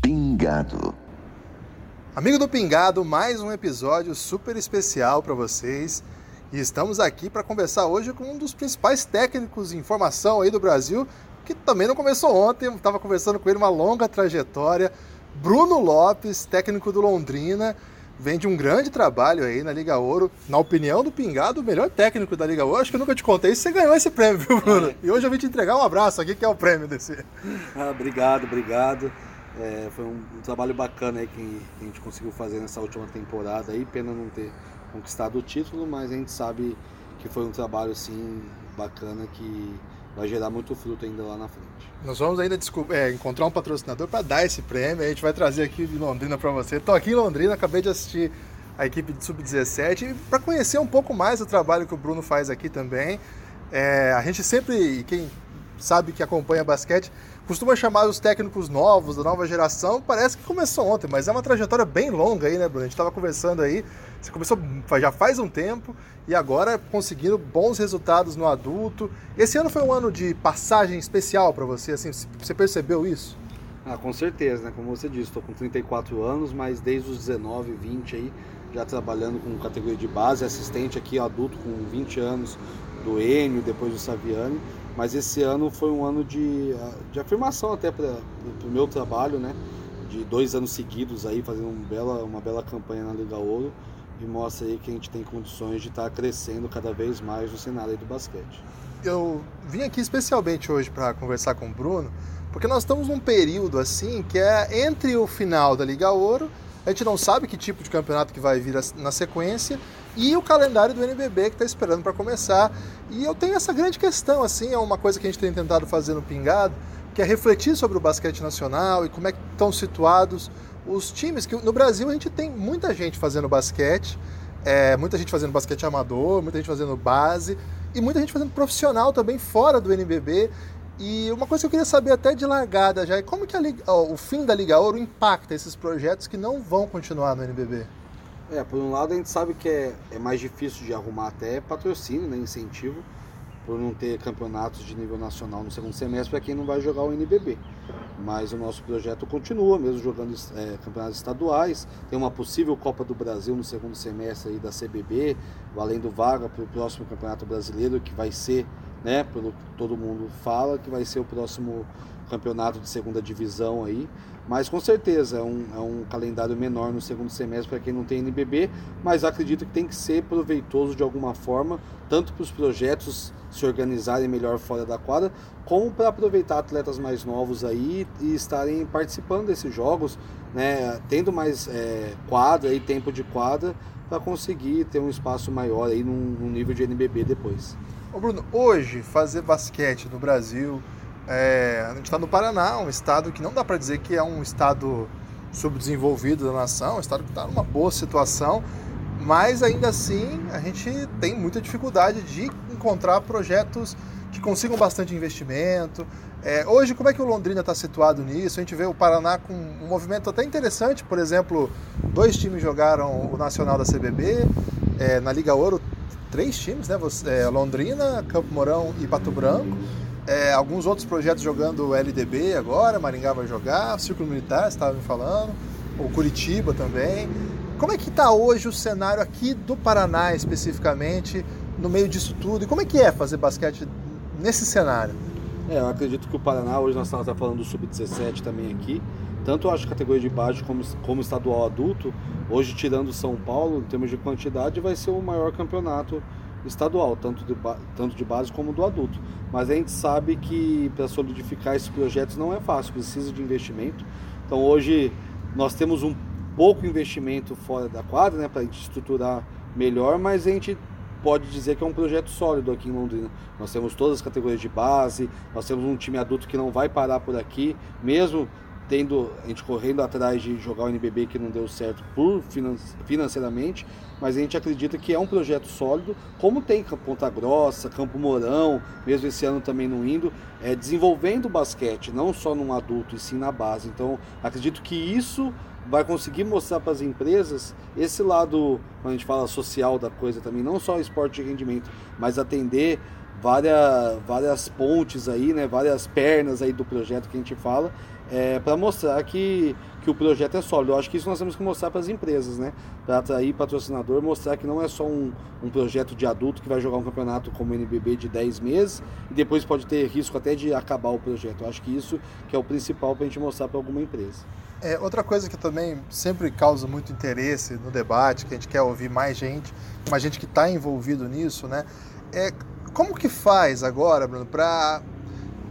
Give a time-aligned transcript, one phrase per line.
[0.00, 0.94] Pingado.
[2.14, 6.04] Amigo do Pingado, mais um episódio super especial para vocês.
[6.52, 10.60] E estamos aqui para conversar hoje com um dos principais técnicos em formação aí do
[10.60, 11.08] Brasil,
[11.48, 14.92] que também não começou ontem, estava conversando com ele uma longa trajetória.
[15.36, 17.74] Bruno Lopes, técnico do Londrina,
[18.20, 20.30] vem de um grande trabalho aí na Liga Ouro.
[20.46, 22.82] Na opinião do Pingado, o melhor técnico da Liga Ouro.
[22.82, 24.94] Acho que eu nunca te contei isso, você ganhou esse prêmio, viu, Bruno?
[25.02, 27.24] E hoje eu vim te entregar um abraço aqui, que é o prêmio desse.
[27.74, 29.10] Ah, obrigado, obrigado.
[29.58, 33.72] É, foi um, um, trabalho bacana aí que a gente conseguiu fazer nessa última temporada
[33.72, 34.52] aí, pena não ter
[34.92, 36.76] conquistado o título, mas a gente sabe
[37.20, 38.42] que foi um trabalho assim
[38.76, 39.74] bacana que
[40.18, 41.68] vai gerar muito fruto ainda lá na frente.
[42.04, 42.58] Nós vamos ainda
[42.90, 46.36] é, encontrar um patrocinador para dar esse prêmio, a gente vai trazer aqui de Londrina
[46.36, 46.76] para você.
[46.76, 48.30] Estou aqui em Londrina, acabei de assistir
[48.76, 52.50] a equipe de sub-17 para conhecer um pouco mais o trabalho que o Bruno faz
[52.50, 53.20] aqui também.
[53.70, 55.30] É, a gente sempre, quem
[55.78, 57.10] sabe que acompanha basquete,
[57.46, 61.42] costuma chamar os técnicos novos, da nova geração, parece que começou ontem, mas é uma
[61.42, 62.80] trajetória bem longa aí, né, Bruno?
[62.80, 63.84] A gente estava conversando aí,
[64.20, 64.58] você começou
[65.00, 65.94] já faz um tempo
[66.26, 69.10] e agora conseguindo bons resultados no adulto.
[69.36, 73.38] Esse ano foi um ano de passagem especial para você, assim, você percebeu isso?
[73.86, 74.72] Ah, com certeza, né?
[74.76, 78.32] Como você disse, estou com 34 anos, mas desde os 19, 20 aí,
[78.74, 82.58] já trabalhando com categoria de base, assistente aqui adulto com 20 anos
[83.02, 84.60] do Enio, depois do Saviani.
[84.98, 86.74] Mas esse ano foi um ano de,
[87.12, 88.16] de afirmação até para
[88.64, 89.54] o meu trabalho, né?
[90.10, 93.72] De dois anos seguidos aí, fazendo um bela, uma bela campanha na Liga Ouro
[94.20, 97.52] e mostra aí que a gente tem condições de estar tá crescendo cada vez mais
[97.52, 98.60] no cenário do basquete.
[99.04, 102.10] Eu vim aqui especialmente hoje para conversar com o Bruno,
[102.52, 106.50] porque nós estamos num período assim que é entre o final da Liga Ouro,
[106.84, 109.78] a gente não sabe que tipo de campeonato que vai vir na sequência,
[110.18, 112.72] e o calendário do NBB que está esperando para começar.
[113.08, 115.86] E eu tenho essa grande questão, assim, é uma coisa que a gente tem tentado
[115.86, 116.74] fazer no Pingado,
[117.14, 120.50] que é refletir sobre o basquete nacional e como é que estão situados
[120.84, 121.46] os times.
[121.46, 124.18] Que no Brasil a gente tem muita gente fazendo basquete,
[124.64, 127.56] é, muita gente fazendo basquete amador, muita gente fazendo base
[127.94, 130.50] e muita gente fazendo profissional também fora do NBB.
[130.98, 133.84] E uma coisa que eu queria saber até de largada já é como que Liga,
[133.86, 137.86] ó, o fim da Liga Ouro impacta esses projetos que não vão continuar no NBB?
[138.50, 141.60] É, por um lado a gente sabe que é, é mais difícil de arrumar até
[141.60, 143.02] patrocínio, né, incentivo,
[143.66, 147.02] por não ter campeonatos de nível nacional no segundo semestre para quem não vai jogar
[147.02, 147.58] o NBB.
[148.18, 151.86] Mas o nosso projeto continua, mesmo jogando é, campeonatos estaduais.
[152.08, 155.36] Tem uma possível Copa do Brasil no segundo semestre aí da CBB,
[155.74, 158.64] valendo vaga para o próximo Campeonato Brasileiro, que vai ser,
[159.04, 161.86] né, pelo que todo mundo fala, que vai ser o próximo
[162.28, 164.08] campeonato de segunda divisão aí.
[164.48, 168.02] Mas com certeza é um, é um calendário menor no segundo semestre para quem não
[168.02, 168.70] tem NBB,
[169.04, 173.66] mas acredito que tem que ser proveitoso de alguma forma, tanto para os projetos se
[173.66, 175.30] organizarem melhor fora da quadra,
[175.66, 180.18] como para aproveitar atletas mais novos aí e estarem participando desses jogos,
[180.54, 183.74] né, tendo mais é, quadra e tempo de quadra
[184.08, 187.76] para conseguir ter um espaço maior aí num nível de NBB depois.
[188.10, 190.82] Ô Bruno, hoje fazer basquete no Brasil
[191.26, 194.22] é, a gente está no Paraná, um estado que não dá para dizer que é
[194.22, 195.06] um estado
[195.52, 198.64] subdesenvolvido da nação, um estado que está numa boa situação,
[199.20, 203.94] mas ainda assim a gente tem muita dificuldade de encontrar projetos
[204.32, 206.06] que consigam bastante investimento.
[206.42, 208.58] É, hoje, como é que o Londrina está situado nisso?
[208.58, 211.70] A gente vê o Paraná com um movimento até interessante, por exemplo,
[212.02, 214.46] dois times jogaram o Nacional da CBB,
[214.98, 215.78] é, na Liga Ouro,
[216.30, 216.98] três times, né?
[217.26, 219.76] É, Londrina, Campo Mourão e Pato Branco.
[220.26, 225.54] É, alguns outros projetos jogando LDB agora, Maringá vai jogar, Círculo Militar, estava me falando,
[225.98, 227.28] o Curitiba também.
[227.78, 231.44] Como é que está hoje o cenário aqui do Paraná especificamente,
[231.78, 232.64] no meio disso tudo?
[232.64, 233.88] E como é que é fazer basquete
[234.38, 235.14] nesse cenário?
[235.70, 239.00] É, eu acredito que o Paraná, hoje nós estamos falando do Sub-17 também aqui,
[239.44, 242.12] tanto eu acho categoria de base como, como estadual adulto,
[242.50, 246.22] hoje tirando São Paulo, em termos de quantidade, vai ser o maior campeonato
[246.66, 247.56] estadual, tanto de,
[247.96, 249.20] tanto de base como do adulto.
[249.52, 254.04] Mas a gente sabe que para solidificar esses projetos não é fácil, precisa de investimento.
[254.46, 255.12] Então hoje
[255.54, 256.14] nós temos um
[256.56, 259.46] pouco investimento fora da quadra, né, para a gente estruturar
[259.76, 260.76] melhor, mas a gente
[261.22, 263.30] pode dizer que é um projeto sólido aqui em Londrina.
[263.58, 266.88] Nós temos todas as categorias de base, nós temos um time adulto que não vai
[266.88, 268.48] parar por aqui, mesmo
[268.88, 272.42] tendo a gente correndo atrás de jogar o NBB que não deu certo por
[273.04, 273.86] financeiramente,
[274.20, 278.82] mas a gente acredita que é um projeto sólido, como tem Ponta Grossa, Campo Mourão,
[279.06, 280.32] mesmo esse ano também não indo,
[280.62, 283.88] é, desenvolvendo basquete, não só num adulto e sim na base.
[283.88, 285.52] Então, acredito que isso
[285.88, 290.40] vai conseguir mostrar para as empresas esse lado, quando a gente fala social da coisa
[290.40, 292.98] também, não só esporte de rendimento, mas atender
[293.40, 297.92] várias, várias pontes aí, né, várias pernas aí do projeto que a gente fala,
[298.30, 300.92] é, para mostrar que, que o projeto é sólido.
[300.92, 302.72] Eu acho que isso nós temos que mostrar para as empresas, né?
[303.06, 305.32] Para atrair patrocinador, mostrar que não é só um,
[305.62, 309.02] um projeto de adulto que vai jogar um campeonato como o NBB de 10 meses
[309.30, 311.62] e depois pode ter risco até de acabar o projeto.
[311.62, 314.44] Eu acho que isso que é o principal para a gente mostrar para alguma empresa.
[314.80, 318.80] É, outra coisa que também sempre causa muito interesse no debate, que a gente quer
[318.80, 319.74] ouvir mais gente,
[320.08, 321.84] mais gente que está envolvido nisso, né?
[322.32, 322.52] É
[322.92, 325.02] como que faz agora, Bruno, para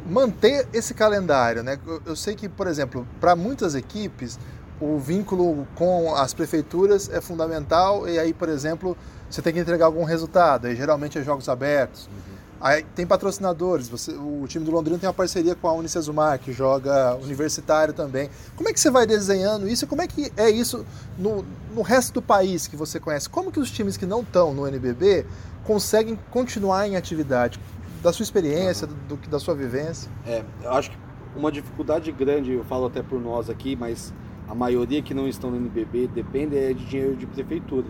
[0.07, 1.77] manter esse calendário, né?
[2.05, 4.39] Eu sei que, por exemplo, para muitas equipes
[4.79, 8.95] o vínculo com as prefeituras é fundamental e aí, por exemplo,
[9.29, 10.67] você tem que entregar algum resultado.
[10.67, 12.05] Aí geralmente é jogos abertos.
[12.05, 12.37] Uhum.
[12.59, 13.87] Aí tem patrocinadores.
[13.87, 18.29] Você, o time do Londrina tem uma parceria com a Unicesumar, que joga universitário também.
[18.55, 19.85] Como é que você vai desenhando isso?
[19.85, 20.85] Como é que é isso
[21.17, 23.29] no, no resto do país que você conhece?
[23.29, 25.25] Como que os times que não estão no NBB
[25.65, 27.59] conseguem continuar em atividade?
[28.01, 30.09] Da sua experiência, do, da sua vivência?
[30.25, 30.97] É, eu acho que
[31.35, 34.13] uma dificuldade grande, eu falo até por nós aqui, mas
[34.47, 37.85] a maioria que não estão no NBB depende é de dinheiro de prefeitura.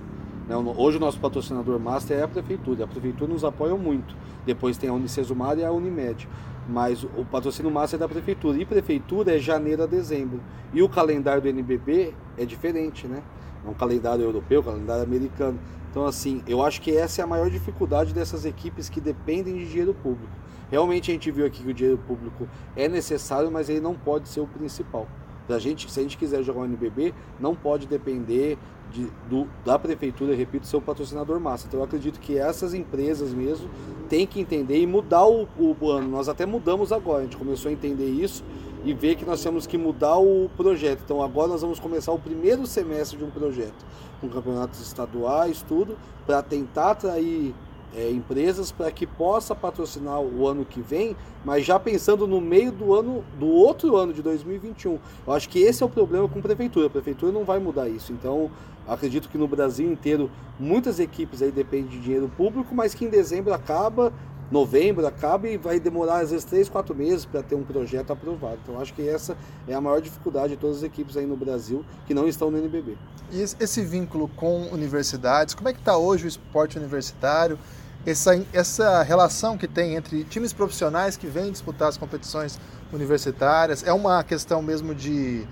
[0.47, 0.55] Né?
[0.55, 4.15] Hoje o nosso patrocinador master é a prefeitura, a prefeitura nos apoia muito.
[4.45, 6.27] Depois tem a Unicesumar e a Unimed.
[6.69, 8.57] Mas o patrocínio master é da prefeitura.
[8.57, 10.41] E prefeitura é janeiro a dezembro.
[10.73, 13.23] E o calendário do NBB é diferente, né?
[13.67, 15.59] É um calendário europeu, calendário americano.
[15.91, 19.67] Então, assim, eu acho que essa é a maior dificuldade dessas equipes que dependem de
[19.67, 20.31] dinheiro público.
[20.71, 24.29] Realmente a gente viu aqui que o dinheiro público é necessário, mas ele não pode
[24.29, 25.07] ser o principal.
[25.47, 28.57] Da gente, se a gente quiser jogar o NBB, não pode depender
[28.91, 31.67] de, do, da prefeitura, repito, ser o patrocinador massa.
[31.67, 33.69] Então eu acredito que essas empresas mesmo
[34.09, 36.09] têm que entender e mudar o, o ano.
[36.09, 38.43] Nós até mudamos agora, a gente começou a entender isso
[38.87, 41.01] e ver que nós temos que mudar o projeto.
[41.03, 43.85] Então agora nós vamos começar o primeiro semestre de um projeto,
[44.21, 47.53] com campeonatos estaduais, tudo, para tentar atrair
[47.93, 52.71] é, empresas para que possa patrocinar o ano que vem, mas já pensando no meio
[52.71, 54.97] do ano do outro ano de 2021.
[55.25, 56.87] Eu acho que esse é o problema com a prefeitura.
[56.87, 58.13] A prefeitura não vai mudar isso.
[58.13, 58.49] Então,
[58.87, 63.09] acredito que no Brasil inteiro muitas equipes aí dependem de dinheiro público, mas que em
[63.09, 64.13] dezembro acaba,
[64.51, 68.57] novembro acaba e vai demorar às vezes três, quatro meses para ter um projeto aprovado.
[68.63, 71.83] Então, acho que essa é a maior dificuldade de todas as equipes aí no Brasil
[72.05, 72.97] que não estão no NBB.
[73.31, 77.59] E esse vínculo com universidades, como é que está hoje o esporte universitário?
[78.05, 82.57] Essa, essa relação que tem entre times profissionais que vêm disputar as competições
[82.93, 85.45] universitárias, é uma questão mesmo de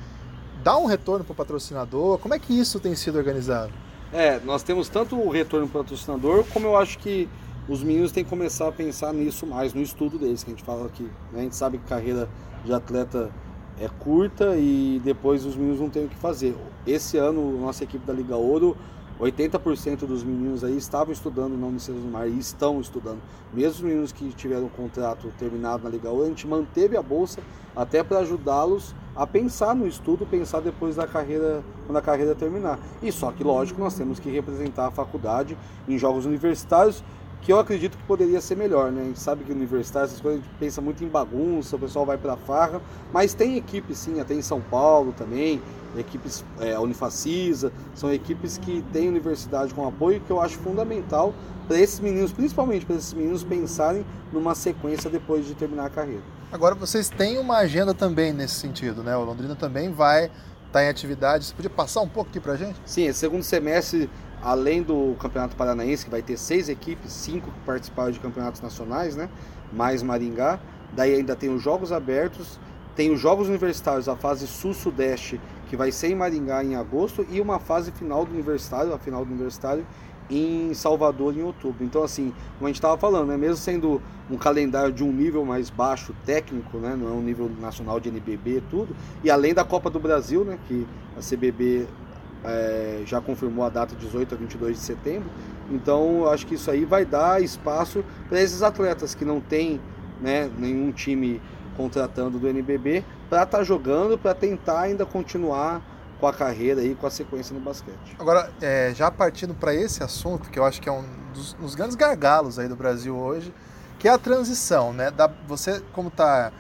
[0.64, 2.18] dar um retorno para o patrocinador?
[2.18, 3.74] Como é que isso tem sido organizado?
[4.14, 7.28] É, nós temos tanto o retorno para o patrocinador, como eu acho que
[7.68, 10.64] os meninos têm que começar a pensar nisso mais, no estudo deles, que a gente
[10.64, 11.10] fala aqui.
[11.32, 11.40] Né?
[11.40, 12.30] A gente sabe que carreira
[12.64, 13.32] de atleta
[13.80, 16.56] é curta e depois os meninos não têm o que fazer.
[16.86, 18.78] Esse ano, nossa equipe da Liga Ouro,
[19.20, 23.20] 80% dos meninos aí estavam estudando na Unicef do Mar e estão estudando.
[23.54, 27.02] Mesmo os meninos que tiveram o contrato terminado na Liga Ouro, a gente manteve a
[27.02, 27.42] bolsa
[27.76, 32.78] até para ajudá-los a pensar no estudo, pensar depois da carreira, quando a carreira terminar.
[33.02, 35.58] E só que, lógico, nós temos que representar a faculdade
[35.88, 37.02] em jogos universitários
[37.42, 39.02] que eu acredito que poderia ser melhor, né?
[39.02, 42.06] A gente sabe que universitário, essas coisas, a gente pensa muito em bagunça, o pessoal
[42.06, 42.82] vai para farra,
[43.14, 45.62] mas tem equipe sim, até em São Paulo também,
[45.98, 51.34] equipes, é, a Unifacisa, são equipes que têm universidade com apoio que eu acho fundamental
[51.68, 56.24] para esses meninos, principalmente para esses meninos pensarem numa sequência depois de terminar a carreira.
[56.52, 59.16] Agora vocês têm uma agenda também nesse sentido, né?
[59.18, 60.34] O Londrina também vai estar
[60.72, 61.46] tá em atividade.
[61.46, 62.80] Você podia passar um pouco aqui para a gente?
[62.86, 64.10] Sim, esse segundo semestre
[64.46, 69.16] além do Campeonato Paranaense, que vai ter seis equipes, cinco que participaram de campeonatos nacionais,
[69.16, 69.28] né?
[69.74, 70.60] Mais Maringá.
[70.94, 72.60] Daí ainda tem os Jogos Abertos,
[72.96, 77.42] tem os Jogos Universitários, a fase Sul-Sudeste, que vai ser em Maringá em agosto, e
[77.42, 79.84] uma fase final do Universitário, a final do Universitário,
[80.30, 81.84] em Salvador em outubro.
[81.84, 83.38] Então, assim, como a gente estava falando, né?
[83.38, 84.00] mesmo sendo
[84.30, 86.96] um calendário de um nível mais baixo técnico, né?
[86.96, 90.60] não é um nível nacional de NBB tudo, e além da Copa do Brasil, né?
[90.68, 90.86] que
[91.18, 91.88] a CBB
[92.46, 95.30] é, já confirmou a data 18 a 22 de setembro.
[95.70, 99.82] Então, acho que isso aí vai dar espaço para esses atletas que não têm
[100.22, 101.42] né, nenhum time
[101.76, 105.82] contratando do NBB para estar tá jogando, para tentar ainda continuar
[106.20, 108.16] com a carreira e com a sequência no basquete.
[108.18, 111.76] Agora, é, já partindo para esse assunto, que eu acho que é um dos, dos,
[111.76, 113.54] grandes gargalos aí do Brasil hoje,
[114.00, 115.12] que é a transição, né?
[115.12, 116.52] Da, você, como está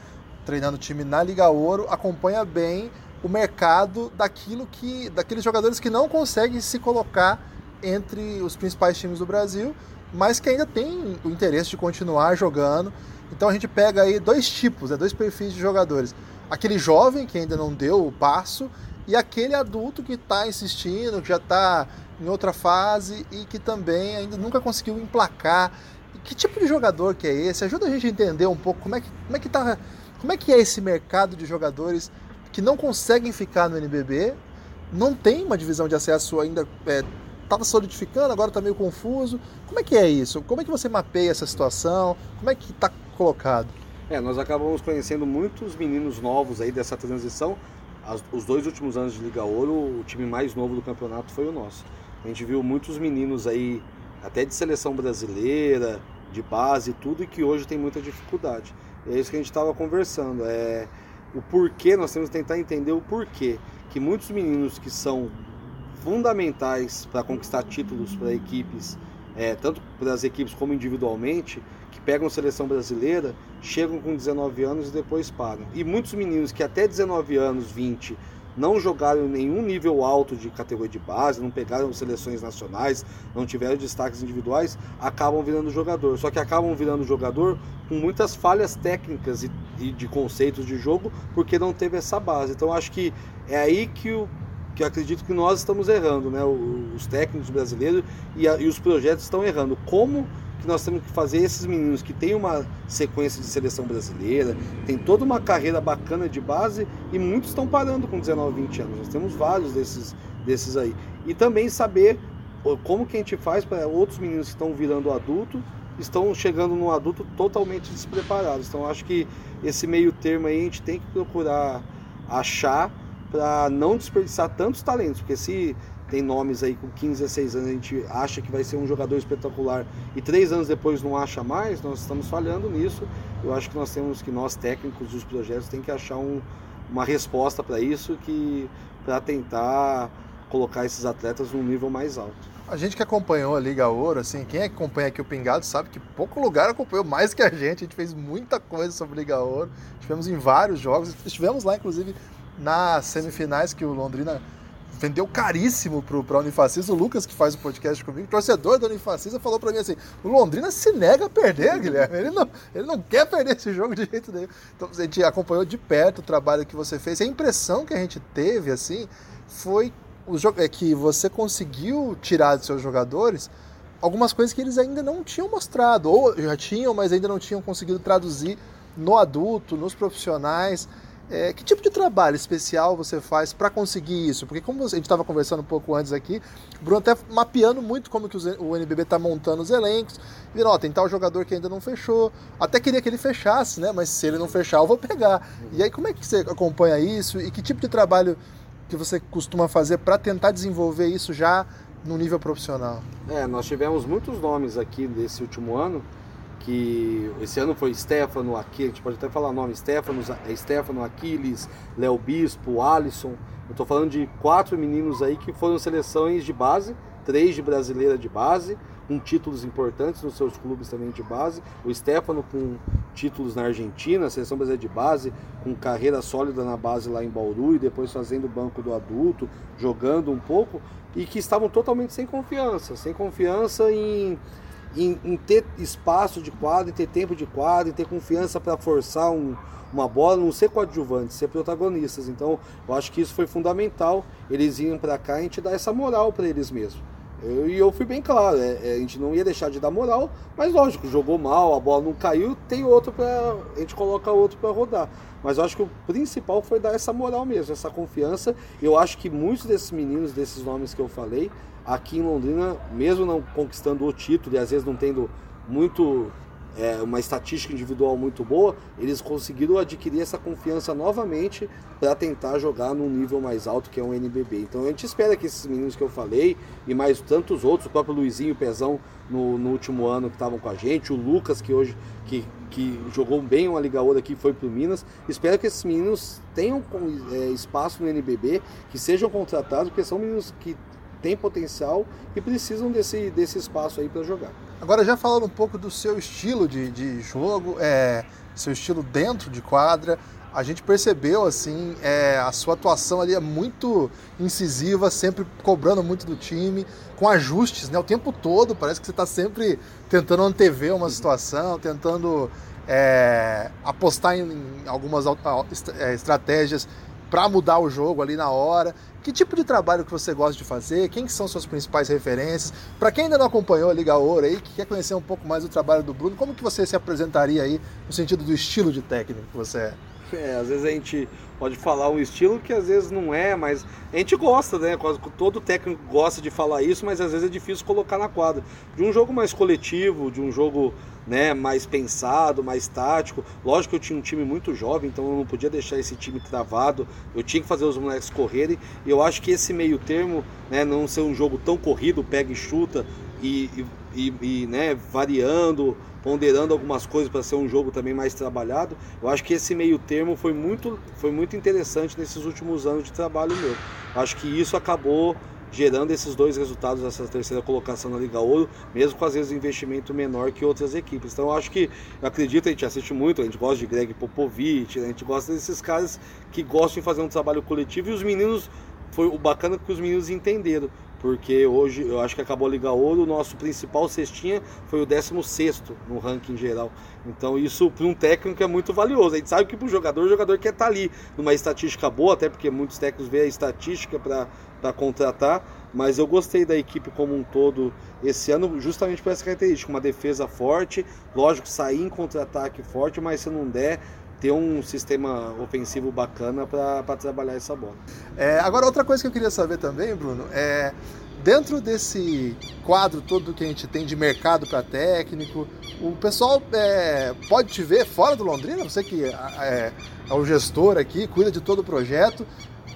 [0.45, 2.91] treinando o time na Liga Ouro, acompanha bem
[3.23, 7.39] o mercado daquilo que daqueles jogadores que não conseguem se colocar
[7.81, 9.75] entre os principais times do Brasil,
[10.13, 12.91] mas que ainda tem o interesse de continuar jogando.
[13.31, 16.15] Então a gente pega aí dois tipos, né, dois perfis de jogadores.
[16.49, 18.69] Aquele jovem que ainda não deu o passo
[19.07, 21.87] e aquele adulto que está insistindo, que já está
[22.19, 25.71] em outra fase e que também ainda nunca conseguiu emplacar.
[26.23, 27.63] Que tipo de jogador que é esse?
[27.63, 29.77] Ajuda a gente a entender um pouco como é que, como é que, tá,
[30.19, 32.11] como é, que é esse mercado de jogadores
[32.55, 34.33] que não conseguem ficar no NBB,
[34.93, 36.65] não tem uma divisão de acesso ainda,
[37.43, 39.41] estava é, solidificando, agora está meio confuso.
[39.67, 40.41] Como é que é isso?
[40.41, 42.15] Como é que você mapeia essa situação?
[42.37, 43.67] Como é que está colocado?
[44.09, 47.57] É, nós acabamos conhecendo muitos meninos novos aí dessa transição.
[48.07, 51.49] As, os dois últimos anos de Liga Ouro, o time mais novo do campeonato foi
[51.49, 51.83] o nosso.
[52.23, 53.83] A gente viu muitos meninos aí,
[54.23, 55.99] até de seleção brasileira,
[56.31, 58.73] de base, tudo, e que hoje tem muita dificuldade.
[59.05, 60.45] é isso que a gente estava conversando.
[60.45, 60.87] É,
[61.35, 65.29] o porquê, nós temos que tentar entender o porquê que muitos meninos que são
[66.03, 68.97] fundamentais para conquistar títulos para equipes,
[69.35, 71.61] é, tanto para as equipes como individualmente,
[71.91, 75.65] que pegam seleção brasileira, chegam com 19 anos e depois param.
[75.73, 78.17] E muitos meninos que até 19 anos, 20,
[78.57, 83.75] não jogaram nenhum nível alto de categoria de base, não pegaram seleções nacionais, não tiveram
[83.75, 86.17] destaques individuais, acabam virando jogador.
[86.17, 87.57] Só que acabam virando jogador
[87.89, 92.53] com muitas falhas técnicas e, e de conceitos de jogo, porque não teve essa base.
[92.53, 93.13] Então acho que
[93.47, 94.27] é aí que o
[94.75, 96.43] que eu acredito que nós estamos errando, né?
[96.43, 98.03] Os técnicos brasileiros
[98.35, 99.77] e, a, e os projetos estão errando.
[99.85, 100.27] Como
[100.65, 104.97] que nós temos que fazer esses meninos que têm uma sequência de seleção brasileira, tem
[104.97, 108.97] toda uma carreira bacana de base e muitos estão parando com 19, 20 anos.
[108.97, 110.93] Nós temos vários desses, desses aí.
[111.25, 112.19] E também saber
[112.83, 115.63] como que a gente faz para outros meninos que estão virando adulto
[115.99, 118.67] estão chegando no adulto totalmente despreparados.
[118.67, 119.27] Então acho que
[119.63, 121.83] esse meio termo aí a gente tem que procurar
[122.27, 122.91] achar
[123.31, 125.75] para não desperdiçar tantos talentos, porque se
[126.09, 129.17] tem nomes aí com 15, 16 anos, a gente acha que vai ser um jogador
[129.17, 129.85] espetacular
[130.15, 133.07] e três anos depois não acha mais, nós estamos falhando nisso.
[133.43, 136.41] Eu acho que nós temos que, nós técnicos dos projetos, tem que achar um,
[136.91, 138.69] uma resposta para isso, que
[139.03, 140.09] para tentar
[140.49, 142.55] colocar esses atletas num nível mais alto.
[142.67, 145.99] A gente que acompanhou a Liga Ouro, assim, quem acompanha aqui o Pingado sabe que
[145.99, 147.83] pouco lugar acompanhou mais que a gente.
[147.83, 149.69] A gente fez muita coisa sobre Liga Ouro.
[149.95, 151.15] Estivemos em vários jogos.
[151.23, 152.15] Estivemos lá, inclusive,
[152.57, 154.41] nas semifinais que o Londrina
[154.99, 156.91] vendeu caríssimo pro, pra Unifacisa.
[156.91, 160.27] O Lucas, que faz o podcast comigo, torcedor da Unifacisa, falou para mim assim: o
[160.27, 162.17] Londrina se nega a perder, Guilherme.
[162.17, 164.47] Ele não, ele não quer perder esse jogo de jeito nenhum.
[164.75, 167.21] Então a gente acompanhou de perto o trabalho que você fez.
[167.21, 169.07] A impressão que a gente teve, assim,
[169.47, 169.93] foi
[170.27, 173.49] o jogo, é que você conseguiu tirar dos seus jogadores
[174.01, 177.61] algumas coisas que eles ainda não tinham mostrado, ou já tinham, mas ainda não tinham
[177.61, 178.57] conseguido traduzir
[178.95, 180.87] no adulto, nos profissionais.
[181.29, 184.45] É, que tipo de trabalho especial você faz para conseguir isso?
[184.45, 186.39] Porque como a gente estava conversando um pouco antes aqui,
[186.79, 190.19] o Bruno até mapeando muito como que o NBB está montando os elencos,
[190.53, 193.91] viram, ó, tem tal jogador que ainda não fechou, até queria que ele fechasse, né?
[193.91, 195.47] Mas se ele não fechar, eu vou pegar.
[195.73, 198.37] E aí como é que você acompanha isso e que tipo de trabalho
[198.87, 201.65] que você costuma fazer para tentar desenvolver isso já
[202.05, 203.01] no nível profissional?
[203.27, 206.03] É, nós tivemos muitos nomes aqui desse último ano
[206.59, 211.03] que esse ano foi Stefano, Aquiles, a gente pode até falar nome, Stefano, é Stefano,
[211.03, 213.33] Aquiles, Léo Bispo, Alisson.
[213.67, 218.17] Eu estou falando de quatro meninos aí que foram seleções de base, três de brasileira
[218.17, 221.61] de base, com títulos importantes nos seus clubes também de base.
[221.83, 222.75] O Stefano com
[223.13, 225.33] títulos na Argentina, seleção brasileira de base,
[225.63, 230.31] com carreira sólida na base lá em Bauru e depois fazendo banco do adulto, jogando
[230.31, 230.81] um pouco,
[231.15, 234.37] e que estavam totalmente sem confiança, sem confiança em
[234.95, 238.77] em, em, ter espaço de quadro, em ter tempo de quadro, em ter confiança para
[238.77, 239.55] forçar um,
[239.91, 242.27] uma bola, não ser coadjuvantes, ser protagonistas.
[242.27, 244.25] Então, eu acho que isso foi fundamental.
[244.49, 247.01] Eles iam para cá e a gente dar essa moral para eles mesmos.
[247.43, 249.91] Eu, e eu fui bem claro, é, é, a gente não ia deixar de dar
[249.91, 254.31] moral, mas lógico, jogou mal, a bola não caiu, tem outro para a gente coloca
[254.31, 255.09] outro para rodar.
[255.43, 258.55] Mas eu acho que o principal foi dar essa moral mesmo, essa confiança.
[258.81, 261.51] Eu acho que muitos desses meninos, desses nomes que eu falei,
[261.85, 265.29] aqui em Londrina, mesmo não conquistando o título e às vezes não tendo
[265.67, 266.31] muito
[266.77, 272.93] é, uma estatística individual muito boa, eles conseguiram adquirir essa confiança novamente para tentar jogar
[272.93, 274.59] num nível mais alto que é o NBB.
[274.59, 277.89] Então a gente espera que esses meninos que eu falei e mais tantos outros, o
[277.89, 278.99] próprio Luizinho e Pezão
[279.29, 282.99] no, no último ano que estavam com a gente, o Lucas que hoje que, que
[283.13, 285.05] jogou bem uma Liga Ouro aqui foi para o Minas.
[285.29, 286.83] Espero que esses meninos tenham
[287.31, 288.61] é, espaço no NBB,
[288.91, 290.75] que sejam contratados, porque são meninos que
[291.15, 292.05] têm potencial
[292.35, 294.51] e precisam desse, desse espaço aí para jogar.
[294.81, 299.49] Agora, já falando um pouco do seu estilo de, de jogo, é, seu estilo dentro
[299.49, 300.19] de quadra,
[300.53, 306.25] a gente percebeu assim é, a sua atuação ali é muito incisiva, sempre cobrando muito
[306.25, 306.85] do time,
[307.17, 307.99] com ajustes, né?
[307.99, 309.77] O tempo todo parece que você está sempre
[310.09, 312.49] tentando antever uma situação, tentando
[312.87, 315.25] é, apostar em, em algumas
[315.99, 316.87] é, estratégias
[317.35, 318.95] para mudar o jogo ali na hora.
[319.21, 321.09] Que tipo de trabalho que você gosta de fazer?
[321.09, 322.71] Quem que são suas principais referências?
[322.97, 325.61] Para quem ainda não acompanhou a Liga Ouro aí, que quer conhecer um pouco mais
[325.61, 329.01] do trabalho do Bruno, como que você se apresentaria aí no sentido do estilo de
[329.01, 329.93] técnico que você é?
[330.33, 331.27] É, às vezes a gente
[331.59, 334.97] pode falar um estilo que às vezes não é, mas a gente gosta, né?
[335.37, 338.63] Todo técnico gosta de falar isso, mas às vezes é difícil colocar na quadra.
[338.95, 340.93] De um jogo mais coletivo, de um jogo
[341.27, 343.43] né, mais pensado, mais tático.
[343.63, 346.39] Lógico que eu tinha um time muito jovem, então eu não podia deixar esse time
[346.39, 347.07] travado.
[347.35, 348.77] Eu tinha que fazer os moleques correrem.
[349.05, 352.51] E eu acho que esse meio termo, né, não ser um jogo tão corrido, pega
[352.51, 353.05] e chuta,
[353.41, 358.97] e, e, e né, variando, ponderando algumas coisas para ser um jogo também mais trabalhado.
[359.21, 363.11] Eu acho que esse meio termo foi muito, foi muito interessante nesses últimos anos de
[363.11, 363.75] trabalho meu.
[364.15, 365.35] Eu acho que isso acabou
[365.71, 370.13] gerando esses dois resultados essa terceira colocação na Liga Ouro, mesmo com às vezes investimento
[370.13, 371.33] menor que outras equipes.
[371.33, 371.89] Então eu acho que,
[372.21, 375.51] eu acredito, a gente assiste muito, a gente gosta de Greg Popovich, a gente gosta
[375.51, 376.19] desses caras
[376.51, 378.69] que gostam de fazer um trabalho coletivo e os meninos,
[379.11, 380.89] foi o bacana que os meninos entenderam
[381.25, 385.07] porque hoje eu acho que acabou a Liga Ouro, o nosso principal cestinha foi o
[385.07, 386.91] 16 no ranking geral.
[387.25, 389.33] Então isso para um técnico é muito valioso.
[389.33, 392.07] A gente sabe que para o jogador, o jogador quer estar tá ali numa estatística
[392.11, 397.09] boa, até porque muitos técnicos veem a estatística para contratar, mas eu gostei da equipe
[397.09, 397.91] como um todo
[398.23, 401.03] esse ano, justamente por essa característica, uma defesa forte,
[401.35, 403.99] lógico, sair em contra-ataque forte, mas se não der,
[404.45, 407.95] ter um sistema ofensivo bacana para trabalhar essa bola.
[408.37, 410.93] É, agora, outra coisa que eu queria saber também, Bruno, é
[411.43, 415.67] dentro desse quadro todo que a gente tem de mercado para técnico,
[415.99, 418.83] o pessoal é, pode te ver fora do Londrina?
[418.83, 419.91] Você que é, é,
[420.31, 422.45] o gestor aqui, cuida de todo o projeto,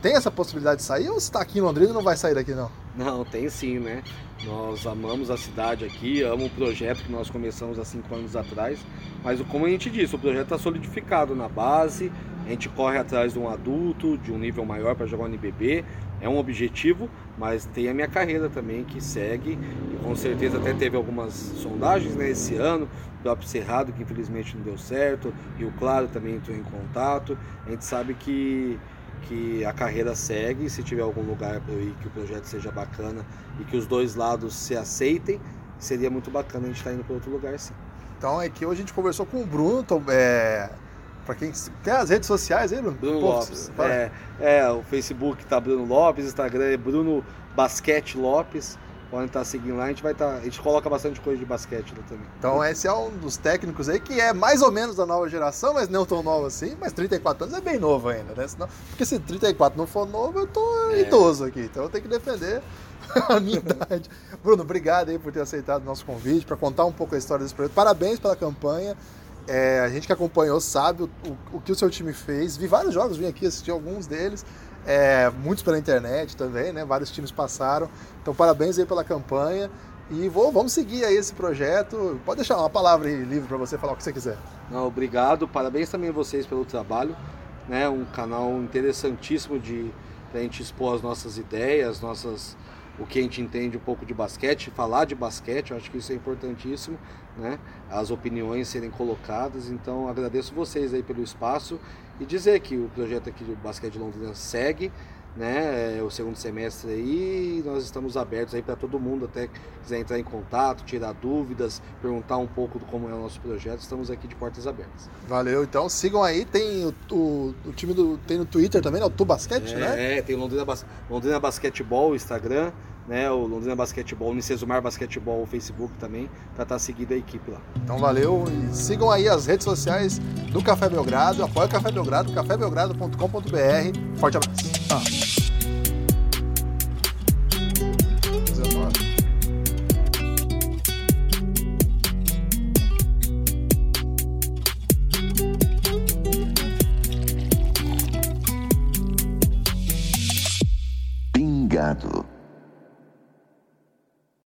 [0.02, 2.54] tem essa possibilidade de sair ou está aqui em Londrina e não vai sair daqui
[2.54, 2.72] não?
[2.96, 4.04] Não, tem sim, né?
[4.46, 8.80] Nós amamos a cidade aqui, amo o projeto que nós começamos há cinco anos atrás,
[9.24, 12.12] mas como a gente disse, o projeto está solidificado na base,
[12.46, 15.84] a gente corre atrás de um adulto, de um nível maior para jogar no NBB,
[16.22, 19.60] é um objetivo, mas tem a minha carreira também que segue,
[19.94, 22.88] e com certeza até teve algumas sondagens né, esse ano,
[23.20, 27.38] o próprio Cerrado, que infelizmente não deu certo, e o Claro também entrou em contato,
[27.66, 28.80] a gente sabe que
[29.20, 32.72] que a carreira segue, se tiver algum lugar para eu ir, que o projeto seja
[32.72, 33.26] bacana
[33.60, 35.40] e que os dois lados se aceitem,
[35.78, 37.74] seria muito bacana a gente estar tá indo para outro lugar sim.
[38.18, 40.70] Então é que hoje a gente conversou com o Bruno, é,
[41.26, 41.52] para quem
[41.84, 42.98] tem as redes sociais aí, Bruno?
[42.98, 43.72] Bruno Pô, Lopes.
[43.80, 47.24] É, é, o Facebook tá Bruno Lopes, Instagram é Bruno
[47.56, 48.78] Basquete Lopes
[49.10, 50.28] podem estar seguindo lá, a gente vai estar.
[50.28, 52.26] Tá, a gente coloca bastante coisa de basquete lá também.
[52.38, 55.74] Então esse é um dos técnicos aí que é mais ou menos da nova geração,
[55.74, 58.48] mas não tão novo assim, mas 34 anos é bem novo ainda, né?
[58.48, 61.02] Senão, porque se 34 não for novo, eu tô é.
[61.02, 62.62] idoso aqui, então eu tenho que defender
[63.28, 64.10] a minha idade.
[64.44, 67.44] Bruno, obrigado aí por ter aceitado o nosso convite, para contar um pouco a história
[67.44, 67.74] desse projeto.
[67.74, 68.96] Parabéns pela campanha.
[69.48, 72.56] É, a gente que acompanhou sabe o, o, o, que o seu time fez.
[72.56, 74.46] Vi vários jogos, vim aqui assistir alguns deles
[74.86, 76.86] é, muitos pela internet também, né?
[76.86, 77.90] Vários times passaram.
[78.22, 79.70] Então, parabéns aí pela campanha.
[80.12, 82.20] E vou, vamos seguir aí esse projeto.
[82.26, 84.38] Pode deixar uma palavra livre para você falar o que você quiser.
[84.72, 85.48] Não, obrigado.
[85.48, 87.16] Parabéns também a vocês pelo trabalho.
[87.68, 87.88] Né?
[87.88, 89.92] Um canal interessantíssimo de
[90.34, 92.56] a gente expor as nossas ideias, nossas
[92.98, 95.98] o que a gente entende um pouco de basquete, falar de basquete, eu acho que
[95.98, 96.98] isso é importantíssimo,
[97.38, 97.60] né?
[97.90, 99.70] As opiniões serem colocadas.
[99.70, 101.80] Então agradeço vocês aí pelo espaço
[102.20, 104.92] e dizer que o projeto aqui do Basquete Londrina segue,
[105.36, 105.98] né?
[105.98, 109.50] É o segundo semestre aí, nós estamos abertos aí para todo mundo até
[109.82, 113.80] quiser entrar em contato, tirar dúvidas, perguntar um pouco do como é o nosso projeto,
[113.80, 115.10] estamos aqui de portas abertas.
[115.28, 119.08] Valeu, então sigam aí, tem o, o, o time do tem no Twitter também, né?
[119.08, 120.18] O Tu Basquete, é, né?
[120.18, 120.66] É, tem Londrina,
[121.10, 122.72] Londrina Basquetebol, Instagram,
[123.10, 127.18] né, o Londrina Basquetebol, o Unicesumar Basquetebol, o Facebook também, para estar tá seguindo a
[127.18, 127.60] equipe lá.
[127.84, 130.20] Então valeu e sigam aí as redes sociais
[130.52, 134.20] do Café Belgrado, apoia o Café Belgrado, cafébelgrado.com.br.
[134.20, 134.69] Forte abraço.
[134.92, 135.39] Ah.